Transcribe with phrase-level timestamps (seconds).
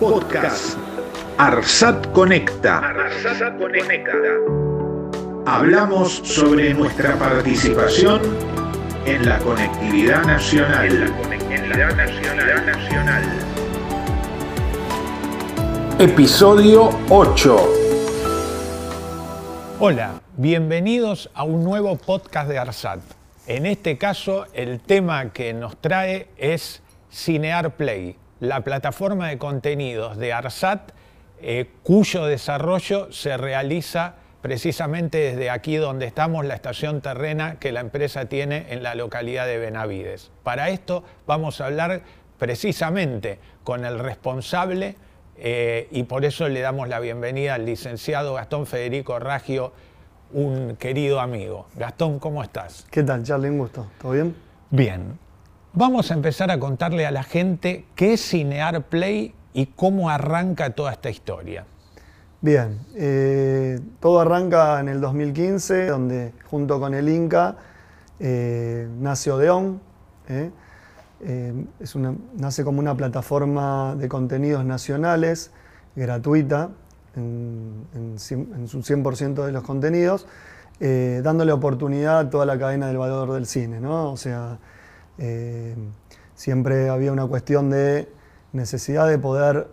[0.00, 0.76] Podcast.
[1.38, 2.78] Arsat Conecta.
[2.78, 4.12] Arsat Conecta.
[5.46, 8.20] Hablamos sobre nuestra participación
[9.06, 11.12] en la conectividad En la nacional.
[11.22, 12.66] conectividad nacional.
[12.66, 13.22] nacional.
[15.98, 17.68] Episodio 8.
[19.78, 23.00] Hola, bienvenidos a un nuevo podcast de ARSAT.
[23.46, 26.82] En este caso, el tema que nos trae es
[27.12, 30.92] Cinear Play, la plataforma de contenidos de ARSAT,
[31.40, 34.14] eh, cuyo desarrollo se realiza
[34.44, 39.46] precisamente desde aquí donde estamos, la estación terrena que la empresa tiene en la localidad
[39.46, 40.32] de Benavides.
[40.42, 42.02] Para esto vamos a hablar
[42.38, 44.96] precisamente con el responsable
[45.38, 49.72] eh, y por eso le damos la bienvenida al licenciado Gastón Federico Raggio,
[50.32, 51.66] un querido amigo.
[51.76, 52.86] Gastón, ¿cómo estás?
[52.90, 53.48] ¿Qué tal, Charlie?
[53.48, 53.86] Un gusto.
[53.98, 54.36] ¿Todo bien?
[54.70, 55.18] Bien.
[55.76, 60.70] Vamos a empezar a contarle a la gente qué es Cinear Play y cómo arranca
[60.70, 61.64] toda esta historia.
[62.40, 62.78] Bien.
[62.94, 67.56] eh, todo arranca en el 2015, donde junto con el Inca
[68.20, 69.80] eh, nace Odeón.
[70.28, 70.50] eh,
[71.22, 75.50] eh, es una- nace como una plataforma de contenidos nacionales,
[75.96, 76.70] gratuita,
[77.16, 80.26] en, su 100% de los contenidos,
[80.80, 83.80] dándole oportunidad a toda la cadena del valor del cine.
[83.80, 84.10] ¿no?
[84.12, 84.58] O sea,
[85.18, 85.74] eh,
[86.34, 88.08] siempre había una cuestión de
[88.52, 89.68] necesidad de poder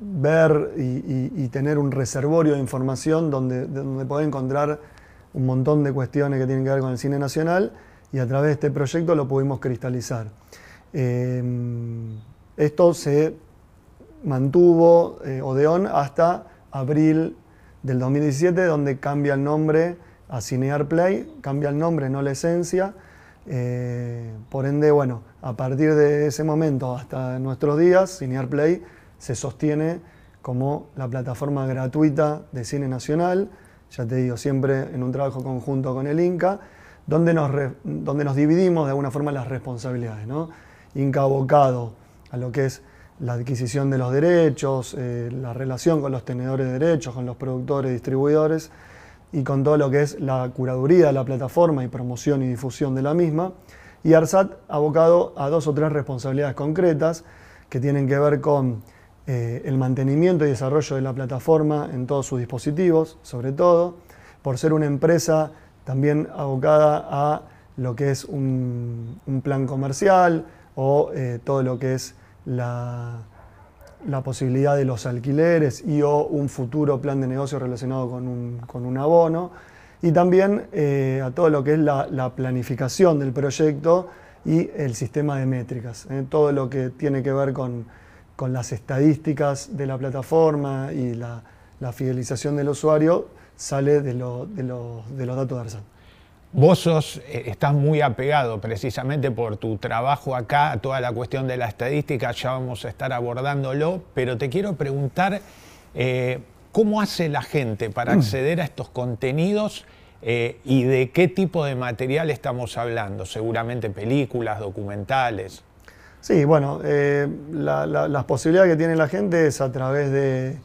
[0.00, 4.80] ver y, tener un reservorio de información donde, donde poder encontrar
[5.34, 7.72] un montón de cuestiones que tienen que ver con el cine nacional
[8.12, 10.28] y a través de este proyecto lo pudimos cristalizar.
[10.92, 11.42] Eh,
[12.56, 13.36] esto se
[14.24, 17.36] mantuvo eh, Odeón hasta abril
[17.82, 19.96] del 2017, donde cambia el nombre
[20.28, 22.94] a Cinear Play, cambia el nombre, no la esencia.
[23.52, 28.80] Eh, por ende, bueno, a partir de ese momento hasta nuestros días, Cinear Play
[29.18, 29.98] se sostiene
[30.40, 33.50] como la plataforma gratuita de cine nacional,
[33.90, 36.60] ya te digo, siempre en un trabajo conjunto con el Inca,
[37.08, 37.50] donde nos,
[37.82, 40.28] donde nos dividimos de alguna forma las responsabilidades.
[40.28, 40.50] ¿no?
[40.94, 41.94] Inca abocado
[42.30, 42.82] a lo que es
[43.18, 47.34] la adquisición de los derechos, eh, la relación con los tenedores de derechos, con los
[47.34, 48.70] productores, distribuidores
[49.32, 52.94] y con todo lo que es la curaduría de la plataforma y promoción y difusión
[52.94, 53.52] de la misma.
[54.02, 57.24] Y ARSAT abocado a dos o tres responsabilidades concretas
[57.68, 58.82] que tienen que ver con
[59.26, 63.96] eh, el mantenimiento y desarrollo de la plataforma en todos sus dispositivos, sobre todo,
[64.42, 65.52] por ser una empresa
[65.84, 67.42] también abocada a
[67.76, 72.14] lo que es un, plan comercial o eh, todo lo que es
[72.44, 73.20] la,
[74.06, 78.58] la posibilidad de los alquileres y o un futuro plan de negocio relacionado con un,
[78.66, 79.50] con un abono.
[80.02, 84.08] Y también eh, a todo lo que es la, la planificación del proyecto
[84.44, 86.06] y el sistema de métricas.
[86.10, 87.84] eh, todo lo que tiene que ver con,
[88.36, 91.42] con las estadísticas de la plataforma y la,
[91.80, 95.82] la fidelización del usuario sale de, de de los datos de ARSAT.
[96.52, 101.46] Vos sos, eh, estás muy apegado precisamente por tu trabajo acá a toda la cuestión
[101.46, 105.40] de la estadística, ya vamos a estar abordándolo, pero te quiero preguntar
[105.94, 106.40] eh,
[106.72, 109.84] cómo hace la gente para acceder a estos contenidos
[110.22, 115.62] eh, y de qué tipo de material estamos hablando, seguramente películas, documentales.
[116.20, 120.58] Sí, bueno, eh, la- la- las posibilidades que tiene la gente es a través de,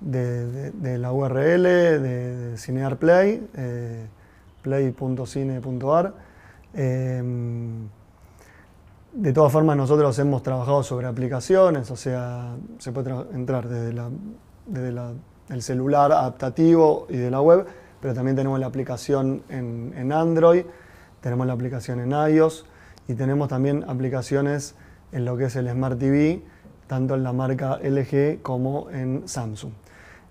[0.00, 3.42] de- de- de la URL de, Cinear Play,
[4.62, 6.14] play.cine.ar.
[6.74, 7.22] Eh,
[9.12, 14.90] de todas formas, nosotros hemos trabajado sobre aplicaciones, o sea, se puede tra- entrar desde,
[15.50, 17.66] el celular adaptativo y de la web,
[18.00, 20.64] pero también tenemos la aplicación en, en Android,
[21.20, 22.64] tenemos la aplicación en iOS
[23.06, 24.76] y tenemos también aplicaciones
[25.12, 26.42] en lo que es el Smart TV,
[26.86, 29.72] tanto en la marca LG como en Samsung.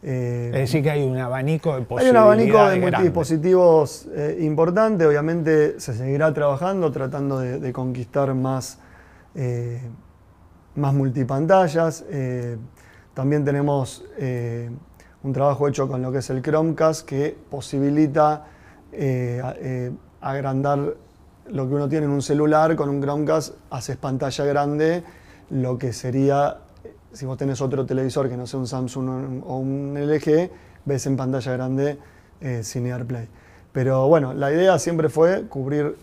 [0.03, 2.23] Eh, Es decir, que hay un abanico de hay un posibilidades.
[2.25, 8.79] abanico de multidispositivos eh, importante, obviamente se seguirá trabajando tratando de, de conquistar más,
[9.35, 9.79] eh,
[10.75, 12.03] más multipantallas.
[12.09, 12.57] Eh,
[13.13, 14.03] también tenemos
[15.23, 18.45] un trabajo hecho con lo que es el Chromecast que posibilita
[19.43, 19.55] a-
[20.21, 20.95] agrandar
[21.49, 25.03] lo que uno tiene en un celular, con un Chromecast haces pantalla grande,
[25.49, 26.57] lo que sería
[27.13, 30.49] si vos tenés otro televisor que no sea un Samsung o un- LG,
[30.85, 31.97] ves en pantalla grande
[32.39, 33.27] eh, Cinear Play.
[33.71, 35.95] Pero bueno, la idea siempre fue cubrir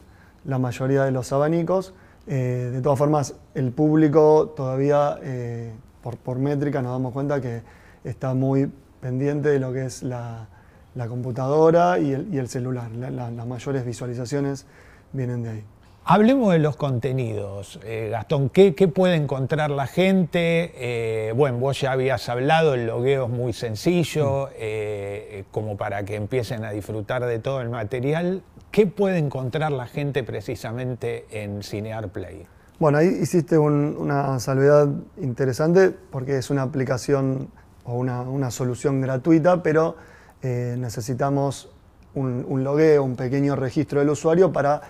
[0.45, 1.95] la mayoría de los abanicos.
[2.27, 5.73] Eh, de todas formas, el público todavía, eh,
[6.03, 7.63] por, por métrica, nos damos cuenta que
[8.05, 8.71] está muy
[9.01, 10.47] pendiente de lo que es la,
[10.95, 12.91] la computadora y el, y el celular.
[12.93, 14.67] La- la- las mayores visualizaciones
[15.13, 15.65] vienen de ahí.
[16.11, 18.49] Hablemos de los contenidos, eh, Gastón.
[18.49, 20.73] ¿qué, qué puede encontrar la gente?
[20.77, 26.15] Eh, bueno, vos ya habías hablado, el logueo es muy sencillo, eh, como para que
[26.17, 28.43] empiecen a disfrutar de todo el material.
[28.71, 32.47] ¿Qué puede encontrar la gente precisamente en Cinear Play?
[32.79, 34.89] Bueno, ahí hiciste un- una salvedad
[35.21, 37.51] interesante porque es una aplicación
[37.85, 39.95] o una, una solución gratuita, pero
[40.43, 41.69] necesitamos
[42.15, 44.81] un, un logueo, un pequeño registro del usuario para,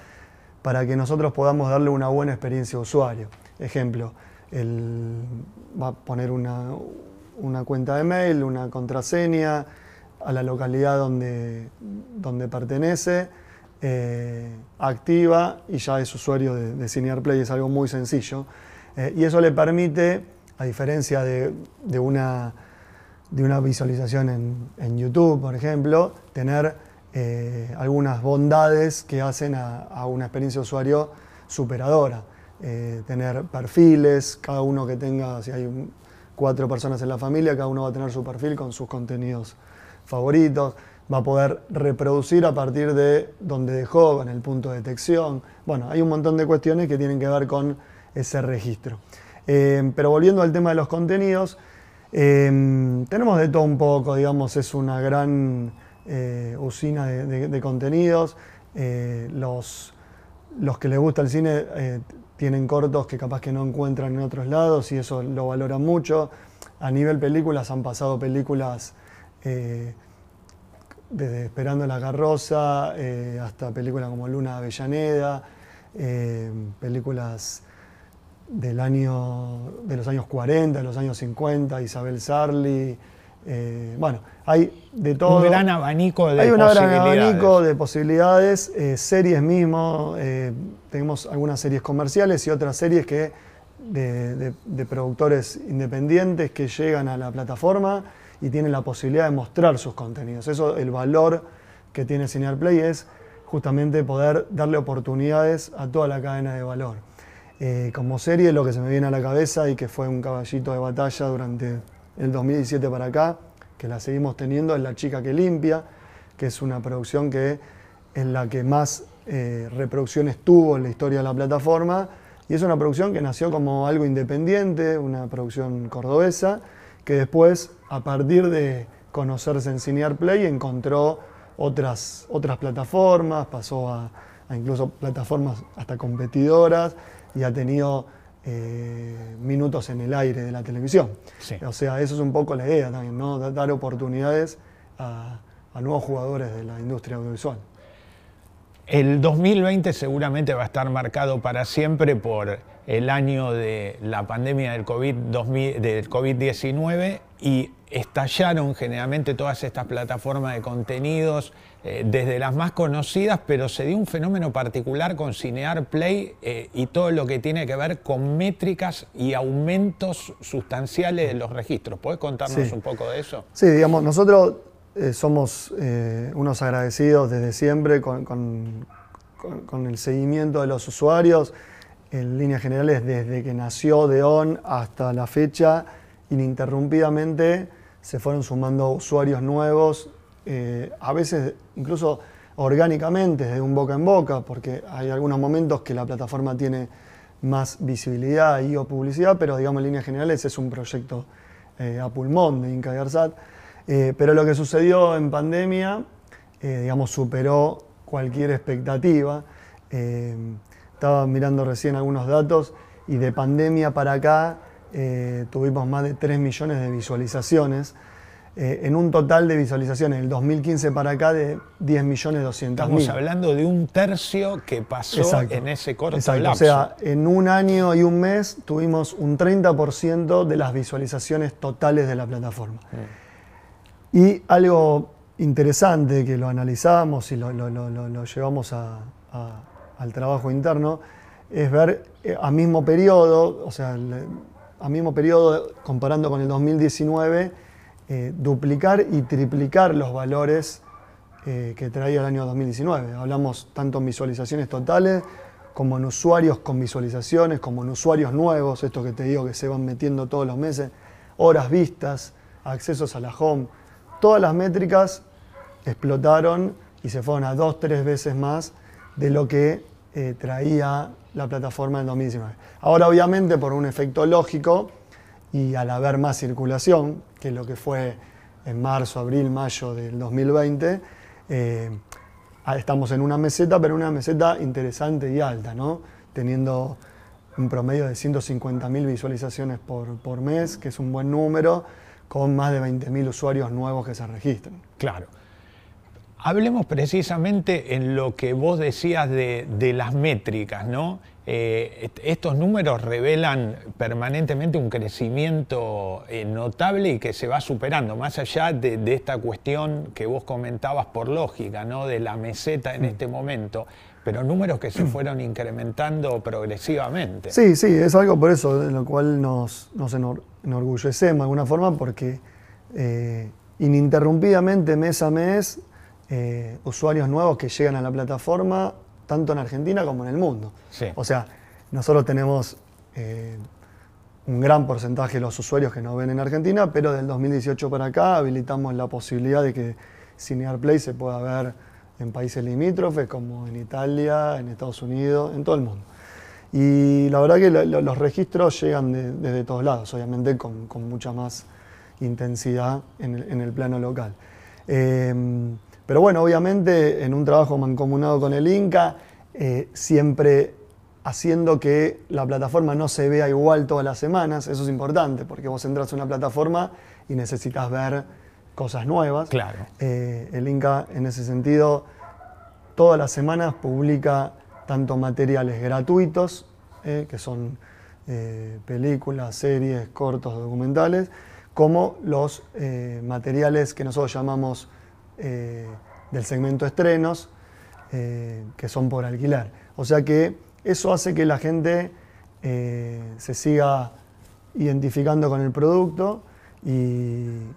[0.69, 3.29] para que nosotros podamos darle una buena experiencia a usuario.
[3.59, 4.12] Ejemplo,
[4.50, 5.15] él
[5.81, 6.73] va a poner una,
[7.38, 9.65] una cuenta de mail, una contraseña,
[10.23, 13.31] a la localidad donde, donde pertenece,
[13.81, 18.44] eh, activa y ya es usuario de, de Cinear Play, es algo muy sencillo.
[18.94, 20.23] Eh, y eso le permite,
[20.59, 21.50] a diferencia de,
[21.82, 22.53] de una,
[23.31, 26.76] de una visualización en, en YouTube, por ejemplo, tener
[27.20, 31.11] eh, algunas bondades que hacen a, una experiencia de usuario
[31.49, 32.23] superadora.
[32.62, 35.93] Eh, tener perfiles, cada uno que tenga, si hay un-
[36.37, 39.56] cuatro personas en la familia, cada uno va a tener su perfil con sus contenidos
[40.05, 40.75] favoritos,
[41.12, 45.43] va a poder reproducir a partir de donde dejó, con el punto de detección.
[45.67, 47.76] Bueno, hay un montón de cuestiones que tienen que ver con
[48.14, 49.00] ese registro.
[49.49, 51.59] Eh, pero volviendo al tema de los contenidos,
[52.12, 55.73] tenemos de todo un poco, digamos, es una gran
[56.08, 58.37] eh, usina de, contenidos.
[58.75, 59.93] Eh, los,
[60.58, 62.00] los que les gusta el cine eh,
[62.37, 66.31] tienen cortos que capaz que no encuentran en otros lados y eso lo valoran mucho.
[66.81, 68.94] A nivel películas han pasado películas
[69.44, 69.94] eh,
[71.10, 72.93] desde Esperando la carroza
[73.43, 75.43] hasta películas como Luna Avellaneda,
[76.81, 77.62] películas
[78.46, 82.99] del año, de los años 40, de los años 50, Isabel Sarli.
[83.46, 85.38] Eh, bueno, hay de todo.
[85.38, 90.52] Un gran abanico de Hay un gran abanico de posibilidades, eh, series mismo, eh,
[90.90, 93.32] tenemos algunas series comerciales y otras series que
[93.79, 98.05] de, de- de productores independientes que llegan a la plataforma
[98.40, 100.49] y tienen la posibilidad de mostrar sus contenidos.
[100.49, 101.44] Eso, el valor
[101.93, 103.06] que tiene Cinear Play es
[103.46, 106.96] justamente poder darle oportunidades a toda la cadena de valor.
[107.94, 110.70] Como serie, lo que se me viene a la cabeza y que fue un caballito
[110.73, 111.81] de batalla durante
[112.19, 113.38] el 2017 para acá,
[113.76, 115.85] que la seguimos teniendo, es La chica que limpia,
[116.37, 117.61] que es una producción que
[118.15, 122.09] es la que más eh, reproducciones tuvo en la historia de la plataforma.
[122.49, 126.61] Y es una producción que nació como algo independiente, una producción cordobesa,
[127.05, 131.21] que después, a partir de conocerse en Cinear Play, encontró
[131.56, 134.11] otras, otras plataformas, pasó a,
[134.49, 136.97] a incluso plataformas hasta competidoras
[137.35, 138.06] y ha tenido
[138.50, 141.11] eh, minutos en el aire de la televisión.
[141.39, 141.56] Sí.
[141.67, 143.39] O sea, eso es un poco la idea también, ¿no?
[143.39, 144.56] Da- Dar oportunidades
[144.99, 145.41] a,
[145.75, 147.59] a nuevos jugadores de la industria audiovisual.
[148.87, 154.73] El 2020 seguramente va a estar marcado para siempre por el año de la pandemia
[154.73, 161.52] del COVID 2000 del COVID-19 y estallaron generalmente todas estas plataformas de contenidos,
[161.85, 166.70] eh, desde las más conocidas, pero se dio un fenómeno particular con Cinear Play eh,
[166.73, 171.99] y todo lo que tiene que ver con métricas y aumentos sustanciales de los registros.
[171.99, 172.75] ¿Podés contarnos Sí.
[172.75, 173.44] un poco de eso?
[173.52, 174.55] Sí, digamos, nosotros
[174.96, 175.73] eh, somos
[176.35, 178.87] unos agradecidos desde siempre con, con-
[179.37, 181.52] con- con el seguimiento de los usuarios.
[182.10, 185.84] En líneas generales, desde que nació Deon hasta la fecha,
[186.31, 187.69] ininterrumpidamente
[188.00, 190.09] se fueron sumando usuarios nuevos,
[190.47, 192.21] eh, a veces incluso
[192.56, 196.88] orgánicamente, de un boca en boca, porque hay algunos momentos que la plataforma tiene
[197.42, 201.26] más visibilidad y o publicidad, pero digamos en líneas generales es un proyecto
[201.78, 203.33] eh, a pulmón de Inca y Arsat.
[203.87, 206.04] Eh, pero lo que sucedió en pandemia,
[206.61, 209.44] eh, digamos, superó cualquier expectativa.
[210.99, 212.75] Estaba mirando recién algunos datos
[213.07, 214.57] y de pandemia para acá
[214.93, 217.95] eh, tuvimos más de 3 millones de visualizaciones.
[218.57, 223.02] eh, en un total de visualizaciones del 2015 para acá de 10 millones 200 Estamos
[223.02, 223.11] mil.
[223.12, 225.55] hablando de un tercio que pasó Exacto.
[225.55, 226.43] en ese corto Exacto.
[226.43, 226.64] lapso.
[226.64, 232.09] O sea, en un año y un mes tuvimos un 30% de las visualizaciones totales
[232.09, 232.81] de la plataforma.
[234.12, 238.99] Y algo interesante que lo analizamos y lo, lo- lo- lo- lo llevamos a-
[239.33, 239.62] a-
[239.99, 241.00] al trabajo interno
[241.50, 243.97] es ver eh, a mismo periodo, o sea,
[244.81, 247.52] a mismo periodo comparando con el 2019,
[248.09, 250.83] eh, duplicar y triplicar los valores
[251.47, 253.14] eh, que traía el año 2019.
[253.14, 255.23] Hablamos tanto en visualizaciones totales
[255.75, 259.69] como en usuarios con visualizaciones, como en usuarios nuevos, esto que te digo que se
[259.69, 260.90] van metiendo todos los meses,
[261.37, 263.69] horas vistas, accesos a la home.
[264.21, 265.23] Todas las métricas
[265.85, 268.73] explotaron y se fueron a dos, tres veces más
[269.18, 269.84] de lo que
[270.14, 272.54] eh, traía la plataforma en 2019.
[272.80, 274.90] Ahora, obviamente, por un efecto lógico
[275.52, 278.16] y al haber más circulación, que lo que fue
[278.64, 281.00] en marzo, abril, mayo del 2020,
[281.48, 281.90] eh,
[282.76, 286.00] estamos en una meseta, pero una meseta interesante y alta, ¿no?
[286.32, 286.96] Teniendo
[287.56, 291.84] un promedio de 150.000 visualizaciones por, por mes, que es un buen número,
[292.28, 294.80] con más de 20.000 usuarios nuevos que se registran.
[294.98, 295.26] Claro.
[296.40, 301.18] Hablemos precisamente en lo que vos decías de, de las métricas, ¿no?
[301.50, 308.16] Eh, est- estos números revelan permanentemente un crecimiento eh, notable y que se va superando,
[308.16, 312.07] más allá de, de esta cuestión que vos comentabas por lógica, ¿no?
[312.07, 313.87] De la meseta en este momento,
[314.25, 317.50] pero números que se fueron incrementando progresivamente.
[317.50, 321.64] Sí, sí, es algo por eso, de lo cual nos, nos enor- enorgullecemos de alguna
[321.66, 322.38] forma, porque
[322.95, 325.80] eh, ininterrumpidamente, mes a mes,
[326.30, 328.92] eh, usuarios nuevos que llegan a la plataforma,
[329.26, 330.73] tanto en Argentina como en el mundo.
[330.90, 331.06] Sí.
[331.14, 331.47] O sea,
[331.90, 332.76] nosotros tenemos
[333.14, 333.56] eh,
[334.47, 338.06] un gran porcentaje de los usuarios que nos ven en Argentina, pero del 2018 para
[338.06, 339.97] acá habilitamos la posibilidad de que
[340.38, 341.75] Cinear Play se pueda ver
[342.18, 346.04] en países limítrofes como en Italia, en Estados Unidos, en todo el mundo.
[346.73, 350.87] Y la verdad que lo- lo- los registros llegan de- desde todos lados, obviamente con,
[350.87, 351.64] con mucha más
[352.20, 354.35] intensidad en el, en el plano local.
[354.87, 355.35] Eh,
[356.09, 359.17] pero bueno, obviamente en un trabajo mancomunado con el Inca,
[359.53, 360.75] eh, siempre
[361.23, 365.69] haciendo que la plataforma no se vea igual todas las semanas, eso es importante, porque
[365.69, 366.93] vos entras a una plataforma
[367.29, 368.25] y necesitas ver
[368.75, 369.50] cosas nuevas.
[369.50, 369.81] Claro.
[370.00, 372.07] Eh, el Inca en ese sentido
[372.95, 374.55] todas las semanas publica
[374.87, 376.65] tanto materiales gratuitos,
[377.05, 377.77] eh, que son
[378.27, 381.31] eh, películas, series, cortos, documentales,
[381.75, 382.62] como los
[383.23, 384.88] materiales que nosotros llamamos
[385.38, 385.87] eh,
[386.30, 387.49] del segmento estrenos,
[388.12, 389.71] eh, que son por alquilar.
[389.97, 392.11] O sea que eso hace que la gente
[392.62, 394.12] eh, se siga
[394.75, 396.42] identificando con el producto
[396.85, 396.90] y,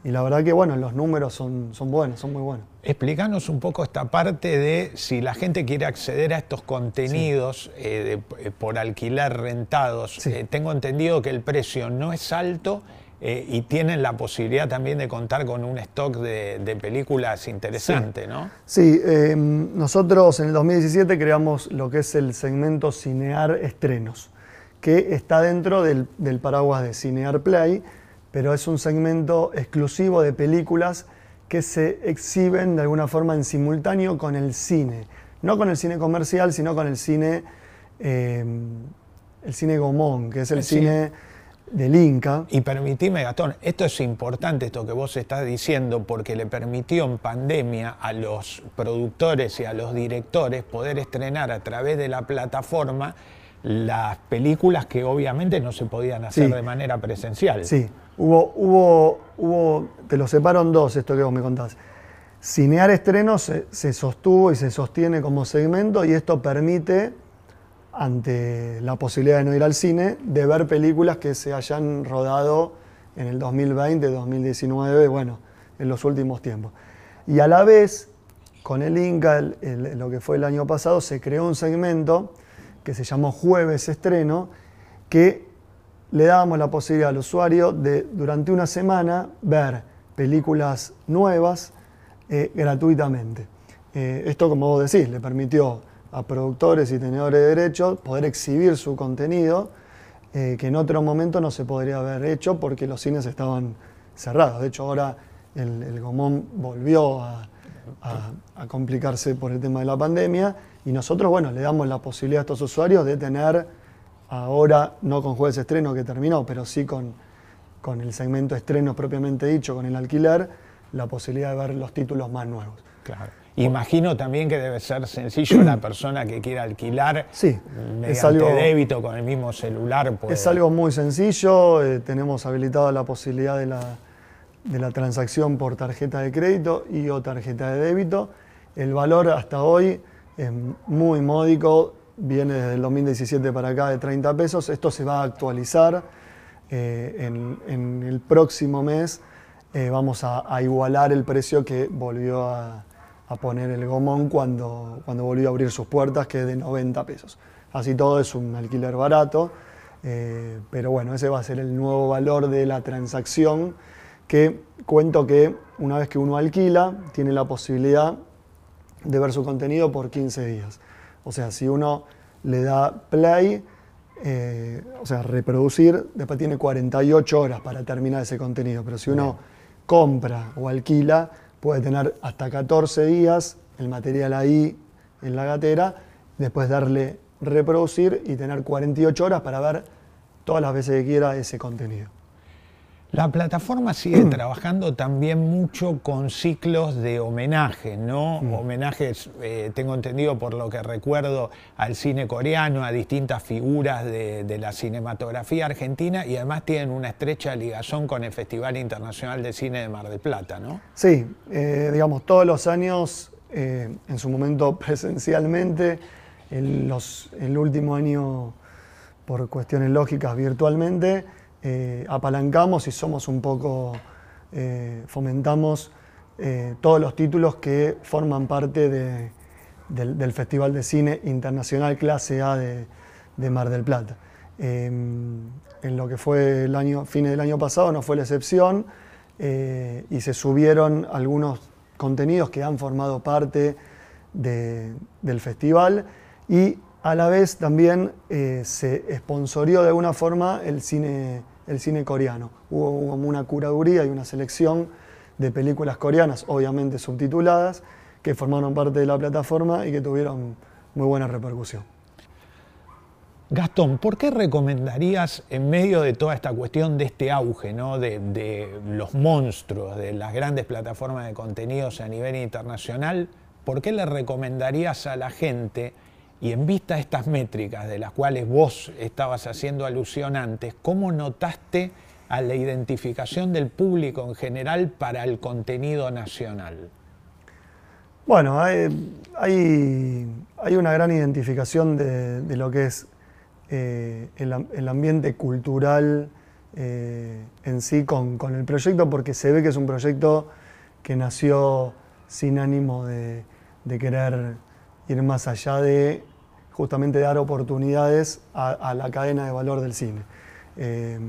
[0.03, 2.67] y la verdad que bueno, los números son, son buenos, son muy buenos.
[2.83, 8.21] Explícanos un poco esta parte de si la gente quiere acceder a estos contenidos eh,
[8.37, 10.15] de- por alquilar rentados.
[10.19, 10.31] Sí.
[10.49, 12.83] Tengo entendido que el precio no es alto
[13.23, 18.25] eh, y tienen la posibilidad también de contar con un stock de, de películas interesante,
[18.27, 18.49] ¿no?
[18.65, 24.31] Sí, eh, nosotros en el 2017 creamos lo que es el segmento Cinear Estrenos,
[24.81, 27.83] que está dentro del, del paraguas de Cinear Play,
[28.31, 31.05] pero es un segmento exclusivo de películas
[31.47, 35.05] que se exhiben de alguna forma en simultáneo con el cine.
[35.43, 37.43] No con el cine comercial, sino con el cine,
[37.99, 38.43] eh,
[39.43, 41.11] el cine Gomón, que es el El cine- cine
[41.71, 42.45] del Inca.
[42.49, 47.17] Y permitime, Gastón, esto es importante, esto que vos estás diciendo, porque le permitió en
[47.17, 53.15] pandemia a los productores y a los directores poder estrenar a través de la plataforma
[53.63, 56.51] las películas que obviamente no se podían hacer Sí.
[56.51, 57.63] de manera presencial.
[57.63, 57.87] Sí,
[58.17, 61.77] hubo, hubo, hubo, te lo separo en dos esto que vos me contás.
[62.41, 67.13] Cinear estrenos se, se sostuvo y se sostiene como segmento y esto permite,
[67.93, 72.73] ante la posibilidad de no ir al cine, de ver películas que se hayan rodado
[73.15, 75.39] en el 2020, 2019, bueno,
[75.79, 76.71] en los últimos tiempos.
[77.27, 78.09] Y a la vez,
[78.63, 82.33] con el Inca, lo que fue el año pasado, se creó un segmento
[82.83, 84.49] que se llamó Jueves Estreno,
[85.09, 85.45] que
[86.11, 89.83] le dábamos la posibilidad al usuario de durante una semana ver
[90.15, 91.73] películas nuevas
[92.29, 93.47] eh, gratuitamente.
[93.93, 95.81] Eh, esto, como vos decís, le permitió
[96.11, 99.69] a productores y tenedores de derechos poder exhibir su contenido
[100.33, 103.75] eh, que en otro momento no se podría haber hecho porque los cines estaban
[104.15, 104.61] cerrados.
[104.61, 105.17] De hecho, ahora
[105.55, 107.47] el, Gomón volvió a
[108.67, 112.43] complicarse por el tema de la pandemia y nosotros, bueno, le damos la posibilidad a
[112.43, 113.67] estos usuarios de tener
[114.29, 117.13] ahora, no con jueves estreno que terminó, pero sí con,
[117.81, 120.49] con el segmento estreno propiamente dicho, con el alquiler,
[120.93, 122.75] la posibilidad de ver los títulos más nuevos.
[123.03, 123.40] Claro.
[123.57, 127.59] Imagino también que debe ser sencillo la persona que quiera alquilar Sí, es
[127.99, 130.15] mediante algo- débito con el mismo celular.
[130.17, 133.81] puede- Es algo muy sencillo, eh, tenemos habilitada la posibilidad de la,
[134.63, 138.29] de la transacción por tarjeta de crédito y o tarjeta de débito.
[138.75, 139.99] El valor hasta hoy
[140.37, 140.49] es
[140.87, 144.69] muy módico, viene desde el 2017 para acá de 30 pesos.
[144.69, 146.03] Esto se va a actualizar
[146.69, 149.19] eh, en, en el próximo mes.
[149.73, 152.85] eh, vamos a, a igualar el precio que volvió a,
[153.31, 157.05] a poner el Gomón cuando, cuando volvió a abrir sus puertas, que es de 90
[157.05, 157.39] pesos.
[157.71, 159.51] Así todo es un alquiler barato,
[160.03, 163.75] eh, pero bueno, ese va a ser el nuevo valor de la transacción,
[164.27, 168.15] que cuento que una vez que uno alquila, tiene la posibilidad
[169.05, 170.81] de ver su contenido por 15 días.
[171.23, 172.03] O sea, si uno
[172.43, 173.63] le da play,
[174.25, 178.83] eh, o sea, reproducir, después tiene 48 horas para terminar ese contenido.
[178.83, 179.37] Pero si uno
[179.85, 184.77] compra o alquila, puede tener hasta 14 días el material ahí
[185.21, 185.95] en la gatera,
[186.37, 189.83] después darle reproducir y tener 48 horas para ver
[190.43, 192.09] todas las veces que quiera ese contenido.
[193.11, 198.37] La plataforma sigue trabajando también mucho con ciclos de homenaje, ¿no?
[198.37, 204.45] Homenajes, eh, tengo entendido por lo que recuerdo, al cine coreano, a distintas figuras de,
[204.45, 209.51] de, la cinematografía argentina y además tienen una estrecha ligazón con el Festival Internacional de
[209.51, 210.79] Cine de Mar del Plata, ¿no?
[210.93, 215.99] Sí, eh, digamos, todos los años, eh, en su momento presencialmente,
[216.49, 218.53] el, los, el último año,
[219.25, 221.25] por cuestiones lógicas, virtualmente,
[221.63, 223.93] eh, apalancamos y somos un poco,
[224.51, 225.91] eh, fomentamos
[226.39, 229.31] eh, todos los títulos que forman parte de,
[229.87, 232.87] del, Festival de Cine Internacional Clase A de,
[233.37, 234.17] de Mar del Plata.
[234.57, 235.51] en
[235.83, 238.85] lo que fue el año, fines del año pasado no fue la excepción
[239.39, 241.59] y se subieron algunos
[241.97, 243.75] contenidos que han formado parte
[244.33, 246.05] de, del festival
[246.47, 251.41] y a la vez también se sponsorió de alguna forma el cine,
[251.71, 252.51] el cine coreano.
[252.69, 254.89] Hubo como una curaduría y una selección
[255.37, 257.83] de películas coreanas, obviamente subtituladas,
[258.21, 260.55] que formaron parte de la plataforma y que tuvieron
[260.93, 261.83] muy buena repercusión.
[263.49, 267.99] Gastón, ¿por qué recomendarías en medio de toda esta cuestión de este auge, ¿no?
[267.99, 273.27] de, de los monstruos, de las grandes plataformas de contenidos a nivel internacional,
[273.65, 275.93] ¿por qué le recomendarías a la gente
[276.41, 281.11] y en vista de estas métricas de las cuales vos estabas haciendo alusión antes, ¿cómo
[281.11, 281.91] notaste
[282.29, 286.89] a la identificación del público en general para el contenido nacional?
[288.25, 288.89] Bueno, hay,
[289.37, 293.07] hay, una gran identificación de, lo que es
[293.69, 296.29] eh, el, el, ambiente cultural
[296.75, 300.49] eh, en sí con, con, el proyecto, porque se ve que es un proyecto
[301.03, 301.93] que nació
[302.27, 303.43] sin ánimo de,
[303.85, 304.55] de querer
[305.07, 306.23] ir más allá de
[306.81, 310.23] justamente dar oportunidades a, la cadena de valor del cine.
[310.77, 311.19] Eh,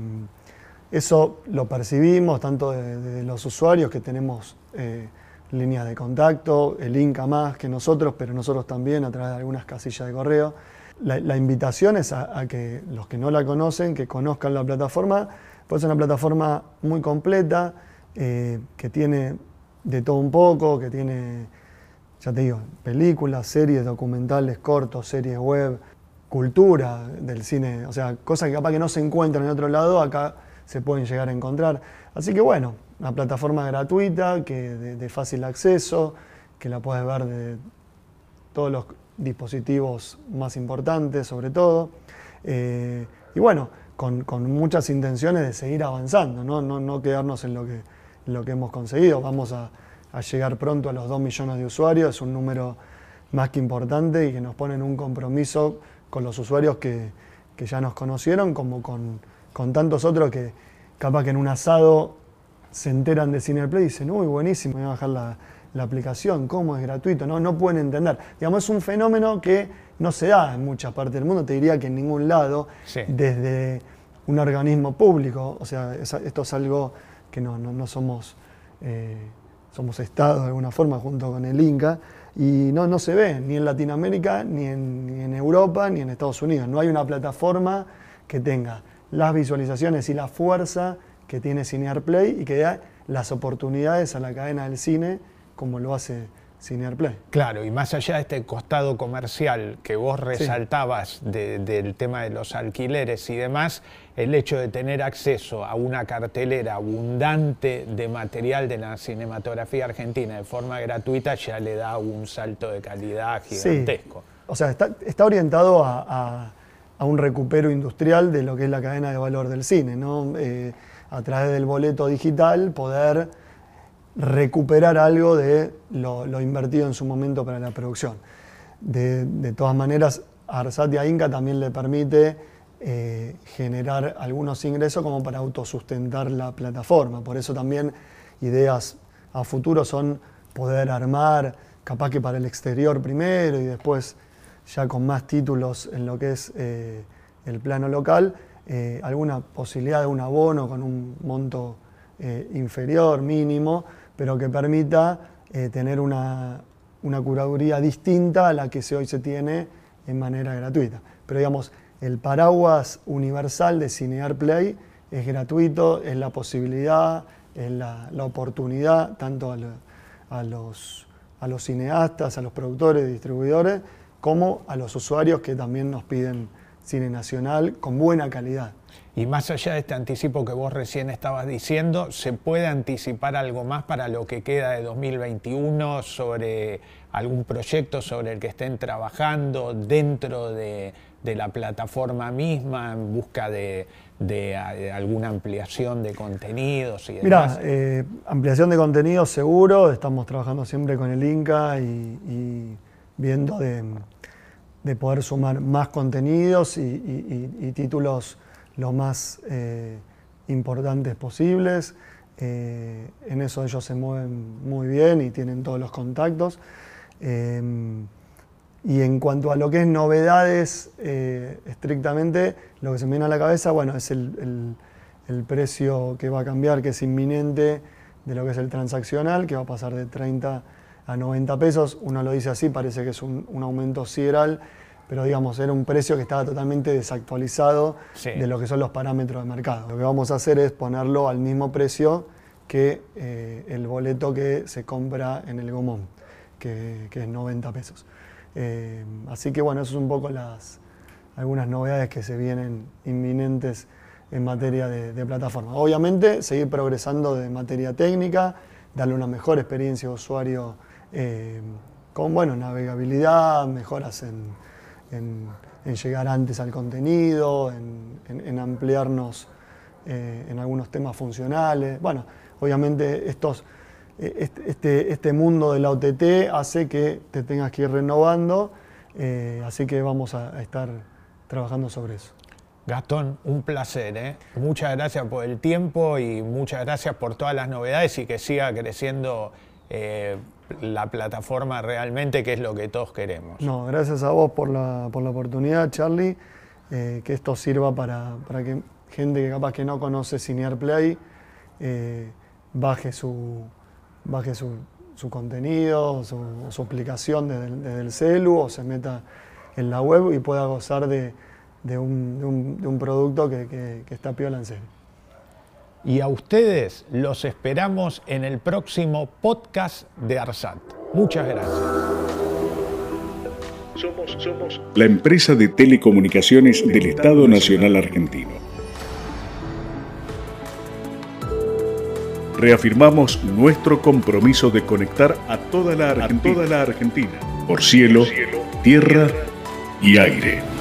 [0.89, 5.07] eso lo percibimos tanto de, los usuarios que tenemos eh,
[5.51, 9.63] líneas de contacto, el Inca más que nosotros, pero nosotros también a través de algunas
[9.65, 10.55] casillas de correo.
[11.03, 14.63] La, la invitación es a, a, que los que no la conocen, que conozcan la
[14.63, 15.29] plataforma,
[15.67, 17.75] pues es una plataforma muy completa,
[18.15, 19.37] eh, que tiene
[19.83, 21.45] de todo un poco, que tiene
[22.23, 25.77] ya te digo, películas, series, documentales, cortos, series web,
[26.29, 30.01] cultura del cine, o sea, cosas que capaz que no se encuentran en otro lado,
[30.01, 31.81] acá se pueden llegar a encontrar.
[32.15, 36.15] Así que bueno, una plataforma gratuita, que de, fácil acceso,
[36.59, 37.57] que la puedes ver de
[38.53, 38.85] todos los
[39.17, 41.89] dispositivos más importantes, sobre todo.
[42.45, 43.05] Eh,
[43.35, 47.81] y bueno, con, muchas intenciones de seguir avanzando, no quedarnos en lo, que,
[48.27, 49.19] en lo que hemos conseguido.
[49.19, 49.71] Vamos a,
[50.13, 52.77] a llegar pronto a los 2 millones de usuarios, es un número
[53.31, 57.09] más que importante y que nos pone en un compromiso con los usuarios que,
[57.55, 59.19] que ya nos conocieron, como con,
[59.51, 60.53] con, tantos otros que
[60.99, 62.15] capaz que en un asado
[62.69, 65.37] se enteran de Cineplay y dicen, uy, buenísimo, voy a bajar la,
[65.73, 68.15] la aplicación, cómo es gratuito, no, no pueden entender.
[68.39, 71.79] Digamos, es un fenómeno que no se da en muchas partes del mundo, te diría
[71.79, 73.01] que en ningún lado, sí.
[73.07, 73.81] desde
[74.27, 76.93] un organismo público, o sea, esto es algo
[77.31, 78.35] que no, no, no somos...
[78.79, 79.17] Eh,
[79.73, 81.99] somos Estado de alguna forma junto con el Inca,
[82.35, 86.67] y no, no se ve ni en Latinoamérica, ni en, Europa, ni en Estados Unidos.
[86.67, 87.85] No hay una plataforma
[88.27, 93.31] que tenga las visualizaciones y la fuerza que tiene Cinear Play y que dé las
[93.31, 95.19] oportunidades a la cadena del cine
[95.55, 96.27] como lo hace
[96.63, 97.17] Cinear Play.
[97.29, 101.29] Claro, y más allá de este costado comercial que vos resaltabas sí.
[101.29, 103.83] de, del tema de los alquileres y demás,
[104.15, 110.37] el hecho de tener acceso a una cartelera abundante de material de la cinematografía argentina
[110.37, 114.21] de forma gratuita ya le da un salto de calidad gigantesco.
[114.21, 114.43] Sí.
[114.47, 116.51] O sea, está, está orientado a, a,
[116.97, 120.33] a, un recupero industrial de lo que es la cadena de valor del cine, ¿no?
[120.37, 120.73] Eh,
[121.09, 123.27] a través del boleto digital poder
[124.15, 128.17] recuperar algo de lo, invertido en su momento para la producción.
[128.81, 132.37] De, de todas maneras, a Arsat y a Inca también le permite
[132.85, 137.23] eh, generar algunos ingresos como para autosustentar la plataforma.
[137.23, 137.93] Por eso también
[138.41, 138.97] ideas
[139.31, 140.19] a futuro son
[140.51, 144.17] poder armar, capaz que para el exterior primero y después
[144.67, 147.05] ya con más títulos en lo que es eh,
[147.45, 148.35] el plano local,
[148.67, 151.77] eh, alguna posibilidad de un abono con un monto
[152.53, 153.83] inferior, mínimo,
[154.15, 155.19] pero que permita
[155.51, 156.61] eh, tener una,
[157.01, 159.67] una, curaduría distinta a la que hoy se tiene
[160.07, 161.01] en manera gratuita.
[161.25, 161.71] Pero digamos,
[162.01, 164.77] el paraguas universal de Cinear Play
[165.11, 167.23] es gratuito, es la posibilidad,
[167.55, 171.07] es la, oportunidad, tanto a, los,
[171.39, 173.81] a los cineastas, a los productores, distribuidores,
[174.19, 176.49] como a los usuarios que también nos piden
[176.83, 178.73] cine nacional con buena calidad.
[179.15, 183.63] Y más allá de este anticipo que vos recién estabas diciendo, ¿se puede anticipar algo
[183.63, 189.75] más para lo que queda de 2021 sobre algún proyecto sobre el que estén trabajando
[189.75, 190.93] dentro de,
[191.23, 193.87] la plataforma misma en busca de,
[194.91, 197.59] alguna ampliación de contenidos y demás?
[197.59, 202.75] Mira, eh, ampliación de contenidos seguro, estamos trabajando siempre con el Inca y,
[203.15, 203.83] viendo de,
[204.99, 208.37] poder sumar más contenidos y títulos
[208.77, 209.97] lo más eh,
[210.47, 211.95] importantes posibles.
[212.37, 216.59] Eh, en eso ellos se mueven muy bien y tienen todos los contactos.
[217.21, 218.07] Em,
[218.83, 223.25] y en cuanto a lo que es novedades, eh, estrictamente, lo que se me viene
[223.25, 224.75] a la cabeza, bueno, es el,
[225.47, 227.81] precio que va a cambiar, que es inminente
[228.25, 230.63] de lo que es el transaccional, que va a pasar de 30 a
[231.07, 231.97] 90 pesos.
[232.01, 234.59] Uno lo dice así, parece que es un, un aumento sideral
[235.07, 239.43] pero digamos, era un precio que estaba totalmente desactualizado de lo que son los parámetros
[239.43, 239.87] de mercado.
[239.89, 242.25] Lo que vamos a hacer es ponerlo al mismo precio
[242.67, 246.07] que eh, el boleto que se compra en el Gomón,
[246.57, 248.05] que, es 90 pesos.
[248.55, 250.79] Eh, así que bueno, eso es un poco las
[251.35, 253.87] algunas novedades que se vienen inminentes
[254.31, 255.73] en materia de, plataforma.
[255.75, 258.55] Obviamente, seguir progresando de materia técnica,
[258.95, 260.75] darle una mejor experiencia a usuario
[261.13, 261.61] eh,
[262.13, 264.53] con bueno, navegabilidad, mejoras en,
[265.11, 269.47] en, llegar antes al contenido, en, ampliarnos
[270.05, 271.99] eh, en algunos temas funcionales.
[272.01, 272.25] Bueno,
[272.59, 273.63] obviamente estos,
[274.19, 278.71] eh, este, este, este, mundo de la OTT hace que te tengas que ir renovando,
[279.17, 280.89] eh, así que vamos a, estar
[281.47, 282.33] trabajando sobre eso.
[282.85, 284.37] Gastón, un placer.
[284.55, 288.73] Muchas gracias por el tiempo y muchas gracias por todas las novedades y que siga
[288.73, 289.53] creciendo
[290.81, 293.61] la plataforma realmente, que es lo que todos queremos.
[293.61, 296.37] No, gracias a vos por la, por la oportunidad, Charlie,
[296.91, 301.17] eh, que esto sirva para, para, que gente que capaz que no conoce Cinear Play
[301.79, 302.31] eh,
[302.73, 303.63] baje, su,
[304.25, 304.71] baje su,
[305.15, 309.21] su contenido, su, su aplicación desde, el celu o se meta
[309.75, 311.33] en la web y pueda gozar de,
[311.83, 315.02] de, un, de un, producto que, que, que está piola en serio.
[316.05, 320.77] Y a ustedes los esperamos en el próximo podcast de ARSAT.
[321.13, 321.79] Muchas gracias.
[323.95, 328.51] Somos, somos la empresa de telecomunicaciones del Estado Nacional Argentino.
[332.57, 338.25] Reafirmamos nuestro compromiso de conectar a toda la Argentina, por cielo,
[338.83, 339.27] tierra
[340.01, 340.72] y aire.